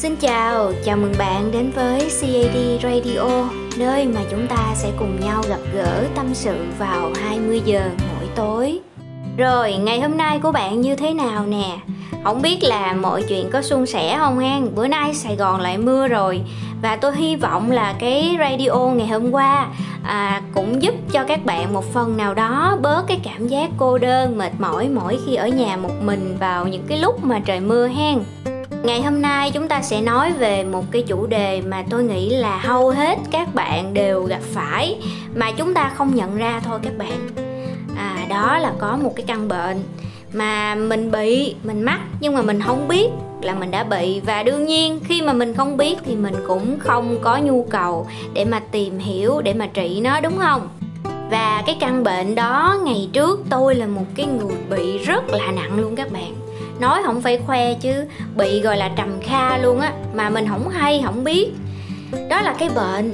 [0.00, 5.20] Xin chào, chào mừng bạn đến với CAD Radio, nơi mà chúng ta sẽ cùng
[5.20, 8.80] nhau gặp gỡ tâm sự vào 20 giờ mỗi tối.
[9.36, 11.78] Rồi, ngày hôm nay của bạn như thế nào nè?
[12.24, 14.74] Không biết là mọi chuyện có suôn sẻ không hen?
[14.74, 16.40] Bữa nay Sài Gòn lại mưa rồi
[16.82, 19.68] và tôi hy vọng là cái radio ngày hôm qua
[20.04, 23.98] à, cũng giúp cho các bạn một phần nào đó bớt cái cảm giác cô
[23.98, 27.60] đơn mệt mỏi mỗi khi ở nhà một mình vào những cái lúc mà trời
[27.60, 28.18] mưa hen
[28.82, 32.30] ngày hôm nay chúng ta sẽ nói về một cái chủ đề mà tôi nghĩ
[32.30, 34.96] là hầu hết các bạn đều gặp phải,
[35.34, 37.28] mà chúng ta không nhận ra thôi các bạn.
[37.96, 39.82] À đó là có một cái căn bệnh
[40.32, 43.08] mà mình bị, mình mắc, nhưng mà mình không biết
[43.42, 44.20] là mình đã bị.
[44.20, 48.06] Và đương nhiên, khi mà mình không biết thì mình cũng không có nhu cầu
[48.34, 50.68] để mà tìm hiểu, để mà trị nó, đúng không?
[51.30, 55.50] Và cái căn bệnh đó, ngày trước tôi là một cái người bị rất là
[55.50, 56.39] nặng luôn các bạn
[56.80, 58.04] nói không phải khoe chứ,
[58.36, 61.48] bị gọi là trầm kha luôn á, mà mình không hay, không biết.
[62.28, 63.12] Đó là cái bệnh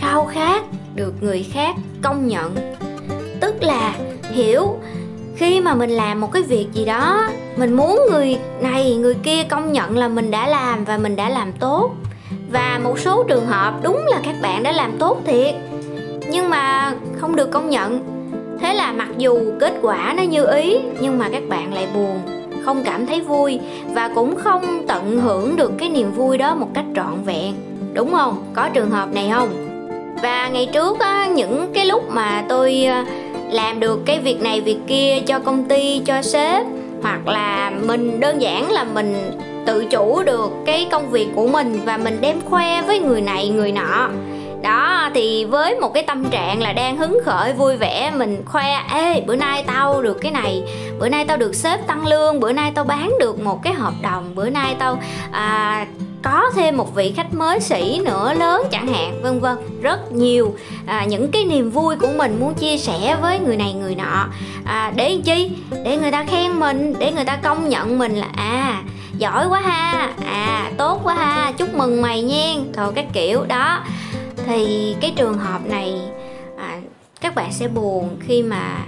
[0.00, 0.62] khao khát
[0.94, 2.54] được người khác công nhận.
[3.40, 3.94] Tức là,
[4.32, 4.76] hiểu,
[5.36, 9.42] khi mà mình làm một cái việc gì đó, mình muốn người này, người kia
[9.44, 11.90] công nhận là mình đã làm và mình đã làm tốt.
[12.50, 15.54] Và một số trường hợp đúng là các bạn đã làm tốt thiệt,
[16.30, 18.00] nhưng mà không được công nhận.
[18.60, 22.41] Thế là mặc dù kết quả nó như ý, nhưng mà các bạn lại buồn
[22.64, 23.60] không cảm thấy vui
[23.94, 27.54] và cũng không tận hưởng được cái niềm vui đó một cách trọn vẹn.
[27.94, 28.44] Đúng không?
[28.54, 29.48] Có trường hợp này không?
[30.22, 33.04] Và ngày trước á, những cái lúc mà tôi ờ,
[33.50, 36.66] làm được cái việc này, việc kia cho công ty, cho sếp,
[37.02, 39.14] hoặc là mình đơn giản là mình
[39.66, 43.48] tự chủ được cái công việc của mình và mình đem khoe với người này,
[43.48, 44.10] người nọ
[44.72, 48.82] đó thì với một cái tâm trạng là đang hứng khởi vui vẻ mình khoe
[48.94, 50.62] ê bữa nay tao được cái này
[50.98, 53.92] bữa nay tao được sếp tăng lương bữa nay tao bán được một cái hợp
[54.02, 54.98] đồng bữa nay tao
[55.32, 55.86] à,
[56.22, 59.56] có thêm một vị khách mới sĩ nữa lớn chẳng hạn vân vân.
[59.82, 60.54] Rất nhiều
[60.86, 64.26] à, những cái niềm vui của mình muốn chia sẻ với người này người nọ.
[64.64, 65.50] À, để chi?
[65.84, 68.82] Để người ta khen mình để người ta công nhận mình là à
[69.18, 73.44] giỏi quá ha à tốt quá ha chúc mừng mày nha thôi các kiểu.
[73.44, 73.80] Đó
[74.46, 76.00] thì cái trường hợp này
[76.56, 76.80] à,
[77.20, 78.78] các bạn sẽ buồn khi mà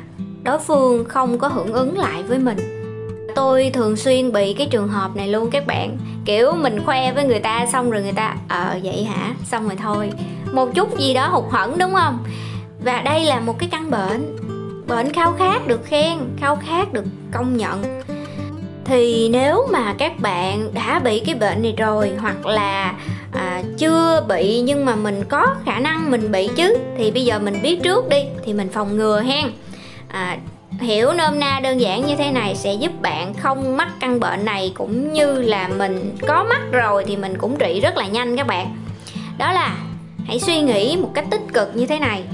[0.42, 2.58] đối phương không có hưởng ứng lại với mình.
[3.34, 5.98] Tôi thường xuyên bị cái trường hợp này luôn các bạn.
[6.24, 9.34] Kiểu mình khoe với người ta xong rồi người ta ờ vậy hả?
[9.44, 10.12] Xong rồi thôi.
[10.52, 12.18] Một chút gì đó hụt hẫng đúng không?
[12.84, 14.36] Và đây là một cái căn bệnh
[14.86, 18.02] bệnh khao khát được khen khao khát được công nhận
[18.84, 22.94] thì nếu mà các bạn đã bị cái bệnh này rồi hoặc là
[23.32, 27.38] à, chưa bị nhưng mà mình có khả năng mình bị chứ thì bây giờ
[27.38, 29.44] mình biết trước đi thì mình phòng ngừa hen.
[30.08, 30.36] À,
[30.80, 34.44] hiểu nôm na đơn giản như thế này sẽ giúp bạn không mắc căn bệnh
[34.44, 38.36] này cũng như là mình có mắc rồi thì mình cũng trị rất là nhanh
[38.36, 38.76] các bạn.
[39.38, 39.76] Đó là
[40.26, 42.24] hãy suy nghĩ một cách tích cực như thế này.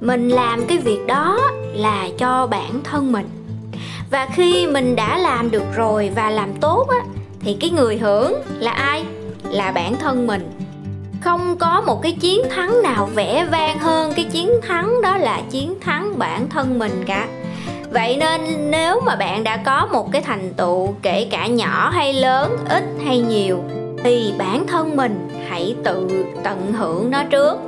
[0.00, 1.40] Mình làm cái việc đó
[1.72, 3.35] là cho bản thân mình
[4.10, 6.98] và khi mình đã làm được rồi và làm tốt á,
[7.40, 9.04] thì cái người hưởng là ai?
[9.50, 10.50] Là bản thân mình.
[11.20, 15.40] Không có một cái chiến thắng nào vẻ vang hơn cái chiến thắng đó là
[15.50, 17.28] chiến thắng bản thân mình cả.
[17.90, 22.12] Vậy nên nếu mà bạn đã có một cái thành tựu kể cả nhỏ hay
[22.12, 23.64] lớn, ít hay nhiều,
[24.04, 27.58] thì bản thân mình hãy tự tận hưởng nó trước.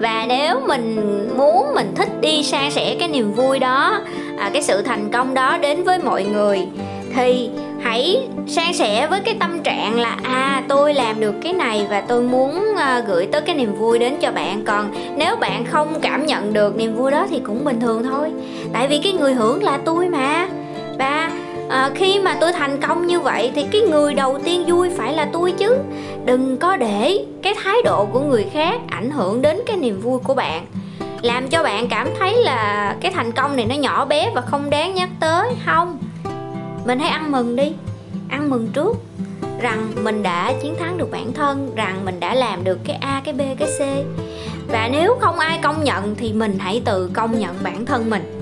[0.00, 0.96] Và nếu mình
[1.36, 4.00] muốn, mình thích đi san sẻ cái niềm vui đó
[4.40, 6.66] à, cái sự thành công đó đến với mọi người.
[7.14, 11.86] Thì hãy san sẻ với cái tâm trạng là à tôi làm được cái này
[11.90, 14.64] và tôi muốn uh, gửi tới cái niềm vui đến cho bạn.
[14.64, 18.32] Còn nếu bạn không cảm nhận được niềm vui đó thì cũng bình thường thôi.
[18.72, 20.48] Tại vì cái người hưởng là tôi mà.
[20.98, 21.30] Và
[21.68, 25.14] à, khi mà tôi thành công như vậy thì cái người đầu tiên vui phải
[25.14, 25.76] là tôi chứ.
[26.24, 30.18] Đừng có để cái thái độ của người khác ảnh hưởng đến cái niềm vui
[30.18, 30.66] của bạn
[31.22, 34.70] làm cho bạn cảm thấy là cái thành công này nó nhỏ bé và không
[34.70, 35.50] đáng nhắc tới.
[35.66, 35.98] Không.
[36.84, 37.72] Mình hãy ăn mừng đi.
[38.28, 38.96] Ăn mừng trước
[39.60, 43.22] rằng mình đã chiến thắng được bản thân, rằng mình đã làm được cái a,
[43.24, 43.80] cái b, cái c.
[44.68, 48.39] Và nếu không ai công nhận thì mình hãy tự công nhận bản thân mình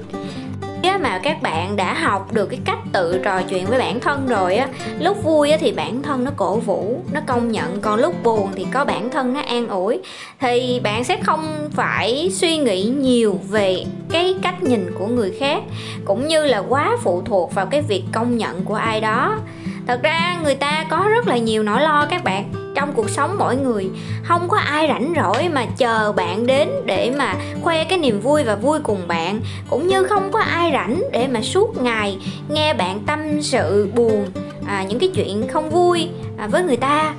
[0.82, 4.26] nếu mà các bạn đã học được cái cách tự trò chuyện với bản thân
[4.26, 7.80] rồi á, lúc vui á thì bản thân nó cổ vũ, nó công nhận.
[7.80, 10.00] Còn lúc buồn thì có bản thân nó an ủi.
[10.40, 15.62] Thì bạn sẽ không phải suy nghĩ nhiều về cái cách nhìn của người khác,
[16.04, 19.38] cũng như là quá phụ thuộc vào cái việc công nhận của ai đó.
[19.86, 23.36] Thật ra người ta có rất là nhiều nỗi lo các bạn trong cuộc sống
[23.38, 23.90] mỗi người.
[24.22, 28.44] Không có ai rảnh rỗi mà chờ bạn đến để mà khoe cái niềm vui
[28.44, 29.40] và vui cùng bạn.
[29.70, 34.26] Cũng như không có ai rảnh để mà suốt ngày nghe bạn tâm sự buồn
[34.66, 37.14] à, những cái chuyện không vui à, với người ta.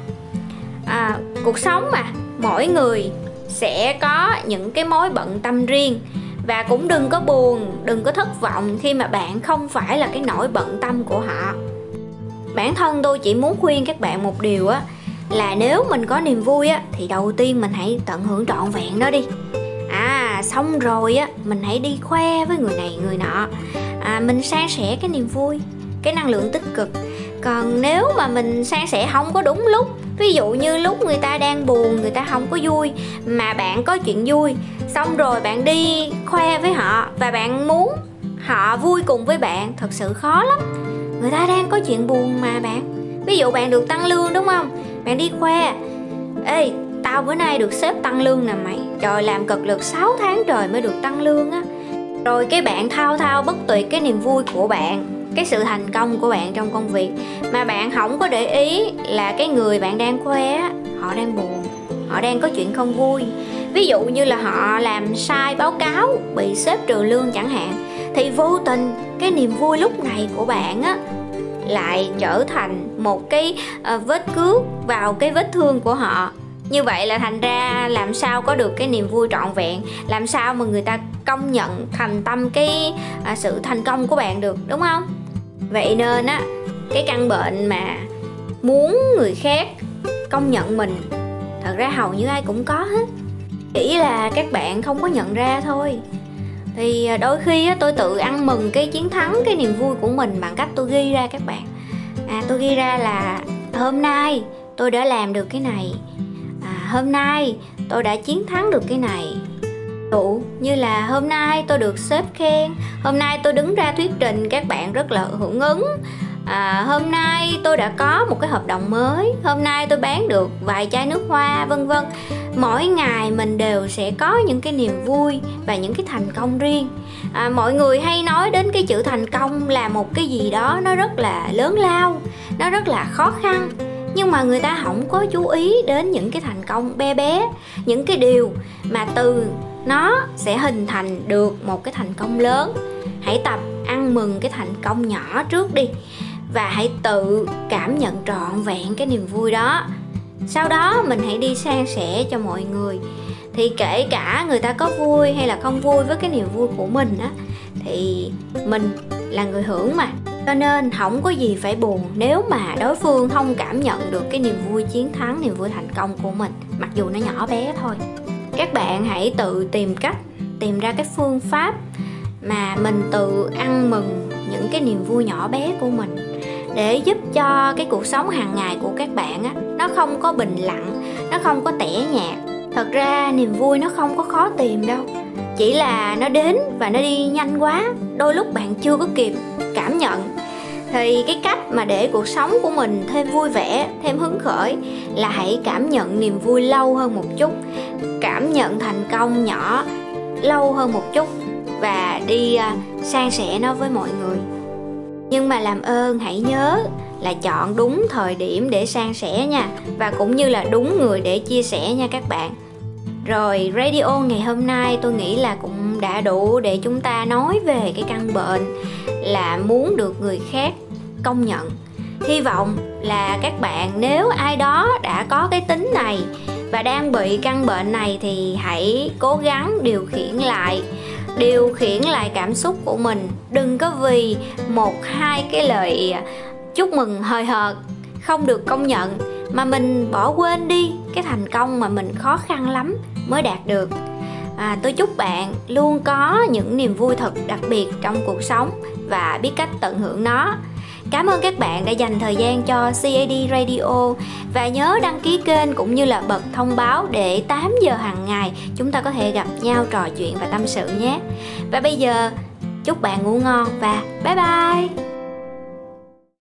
[0.86, 2.04] À, cuộc sống mà
[2.38, 3.12] mỗi người
[3.48, 6.00] sẽ có những cái mối bận tâm riêng.
[6.48, 10.08] Và cũng đừng có buồn đừng có thất vọng khi mà bạn không phải là
[10.08, 11.54] cái nỗi bận tâm của họ.
[12.56, 14.82] Bản thân tôi chỉ muốn khuyên các bạn một điều á
[15.30, 18.70] là nếu mình có niềm vui á, thì đầu tiên mình hãy tận hưởng trọn
[18.70, 19.26] vẹn nó đi.
[19.92, 23.48] À xong rồi á, mình hãy đi khoe với người này, người nọ.
[24.02, 25.60] À mình san sẻ cái niềm vui,
[26.02, 26.90] cái năng lượng tích cực.
[27.42, 29.88] Còn nếu mà mình san sẻ không có đúng lúc,
[30.18, 32.92] ví dụ như lúc người ta đang buồn, người ta không có vui,
[33.26, 34.56] mà bạn có chuyện vui,
[34.88, 37.92] xong rồi bạn đi khoe với họ và bạn muốn
[38.46, 40.60] họ vui cùng với bạn, thật sự khó lắm.
[41.22, 42.96] Người ta đang có chuyện buồn mà bạn.
[43.26, 44.70] Ví dụ bạn được tăng lương, đúng không?
[45.10, 45.74] Mày đi khoe.
[46.46, 46.72] Ê,
[47.04, 48.80] tao bữa nay được xếp tăng lương nè mày.
[49.02, 51.64] Trời, làm cực lực 6 tháng trời mới được tăng lương á.
[52.26, 55.92] Rồi cái bạn thao thao bất tuyệt cái niềm vui của bạn, cái sự thành
[55.92, 57.10] công của bạn trong công việc
[57.54, 60.60] mà bạn không có để ý là cái người bạn đang khoe
[61.00, 61.64] họ đang buồn,
[62.10, 63.24] họ đang có chuyện không vui.
[63.74, 67.74] Ví dụ như là họ làm sai báo cáo, bị xếp trừ lương chẳng hạn,
[68.16, 70.98] thì vô tình cái niềm vui lúc này của bạn á
[71.68, 76.32] lại trở thành một cái ờ, vết cước vào cái vết thương của họ.
[76.70, 80.28] Như vậy là thành ra làm sao có được cái niềm vui trọn vẹn, làm
[80.28, 82.94] sao mà người ta công nhận, thành tâm cái
[83.26, 85.04] ờ, sự thành công của bạn được, đúng không?
[85.72, 86.42] Vậy nên á,
[86.94, 87.98] cái căn bệnh mà
[88.62, 89.68] muốn người khác
[90.30, 91.02] công nhận mình,
[91.64, 93.06] thật ra hầu như ai cũng có hết.
[93.74, 96.00] Chỉ là các bạn không có nhận ra thôi
[96.80, 100.08] thì à, đôi khi tôi tự ăn mừng cái chiến thắng cái niềm vui của
[100.08, 101.66] mình bằng cách tôi ghi ra các bạn.
[102.28, 103.40] À tôi ghi ra là
[103.74, 104.44] hôm nay
[104.78, 105.94] tôi đã làm được cái này.
[106.64, 107.56] À, hôm nay
[107.90, 109.26] tôi đã chiến thắng được cái này.
[110.12, 112.72] Dụ như là hôm nay tôi được sếp khen.
[113.04, 114.50] Hôm nay tôi đứng ra thuyết trình.
[114.50, 115.84] Các bạn rất là hưởng ứng
[116.50, 119.34] à, hôm nay tôi đã có một cái hợp đồng mới.
[119.44, 122.06] Hôm nay tôi bán được vài chai nước hoa vân vân.
[122.56, 126.58] Mỗi ngày mình đều sẽ có những cái niềm vui và những cái thành công
[126.58, 126.90] riêng.
[127.34, 130.80] À, mọi người hay nói đến cái chữ thành công là một cái gì đó
[130.84, 132.22] nó rất là lớn lao
[132.60, 133.70] nó rất là khó khăn.
[134.16, 137.50] Nhưng mà người ta không có chú ý đến những cái thành công bé bé
[137.86, 138.52] những cái điều
[138.84, 139.46] mà từ
[139.86, 142.74] nó sẽ hình thành được một cái thành công lớn.
[143.22, 145.90] Hãy tập ăn mừng cái thành công nhỏ trước đi
[146.54, 149.84] và hãy tự cảm nhận trọn vẹn cái niềm vui đó.
[150.48, 153.00] Sau đó mình hãy đi san sẻ cho mọi người.
[153.54, 156.68] Thì kể cả người ta có vui hay là không vui với cái niềm vui
[156.78, 157.30] của mình á,
[157.86, 158.32] thì
[158.66, 158.90] mình
[159.30, 160.08] là người hưởng mà.
[160.46, 164.24] Cho nên không có gì phải buồn nếu mà đối phương không cảm nhận được
[164.32, 167.48] cái niềm vui chiến thắng, niềm vui thành công của mình, mặc dù nó nhỏ
[167.48, 167.96] bé thôi.
[168.58, 170.18] Các bạn hãy tự tìm cách,
[170.60, 171.76] tìm ra cái phương pháp
[172.42, 176.29] mà mình tự ăn mừng những cái niềm vui nhỏ bé của mình
[176.76, 180.34] để giúp cho cái cuộc sống hàng ngày của các bạn á nó không có
[180.34, 180.90] bình lặng
[181.32, 182.38] nó không có tẻ nhạt.
[182.76, 185.00] Thật ra niềm vui nó không có khó tìm đâu.
[185.58, 187.84] Chỉ là nó đến và nó đi nhanh quá
[188.18, 189.34] đôi lúc bạn chưa có kịp
[189.76, 190.38] cảm nhận.
[190.92, 194.78] Thì cái cách mà để cuộc sống của mình thêm vui vẻ thêm hứng khởi
[195.16, 197.52] là hãy cảm nhận niềm vui lâu hơn một chút
[198.22, 199.84] cảm nhận thành công nhỏ
[200.42, 201.28] lâu hơn một chút
[201.82, 204.59] và đi uh, san sẻ nó với mọi người
[205.30, 206.84] nhưng mà làm ơn hãy nhớ
[207.22, 209.70] là chọn đúng thời điểm để san sẻ nha.
[209.98, 212.52] Và cũng như là đúng người để chia sẻ nha các bạn.
[213.26, 217.60] Rồi, radio ngày hôm nay tôi nghĩ là cũng đã đủ để chúng ta nói
[217.60, 218.62] về cái căn bệnh
[219.22, 220.74] là muốn được người khác
[221.24, 221.70] công nhận.
[222.28, 226.20] Hy vọng là các bạn nếu ai đó đã có cái tính này
[226.72, 230.82] và đang bị căn bệnh này thì hãy cố gắng điều khiển lại
[231.40, 233.28] điều khiển lại cảm xúc của mình.
[233.52, 236.22] Đừng có vì một hai cái lời à,
[236.76, 237.76] chúc mừng hời hợt
[238.22, 239.18] không được công nhận
[239.52, 243.60] mà mình bỏ quên đi cái thành công mà mình khó khăn lắm mới đạt
[243.66, 243.90] được.
[244.58, 248.82] À, tôi chúc bạn luôn có những niềm vui thật đặc biệt trong cuộc sống
[249.10, 250.56] và biết cách tận hưởng nó.
[251.12, 254.14] Cảm ơn các bạn đã dành thời gian cho CAD Radio
[254.54, 258.26] và nhớ đăng ký kênh cũng như là bật thông báo để 8 giờ hàng
[258.26, 261.20] ngày chúng ta có thể gặp nhau, trò chuyện và tâm sự nhé.
[261.72, 262.32] Và bây giờ,
[262.86, 265.09] chúc bạn ngủ ngon và bye bye.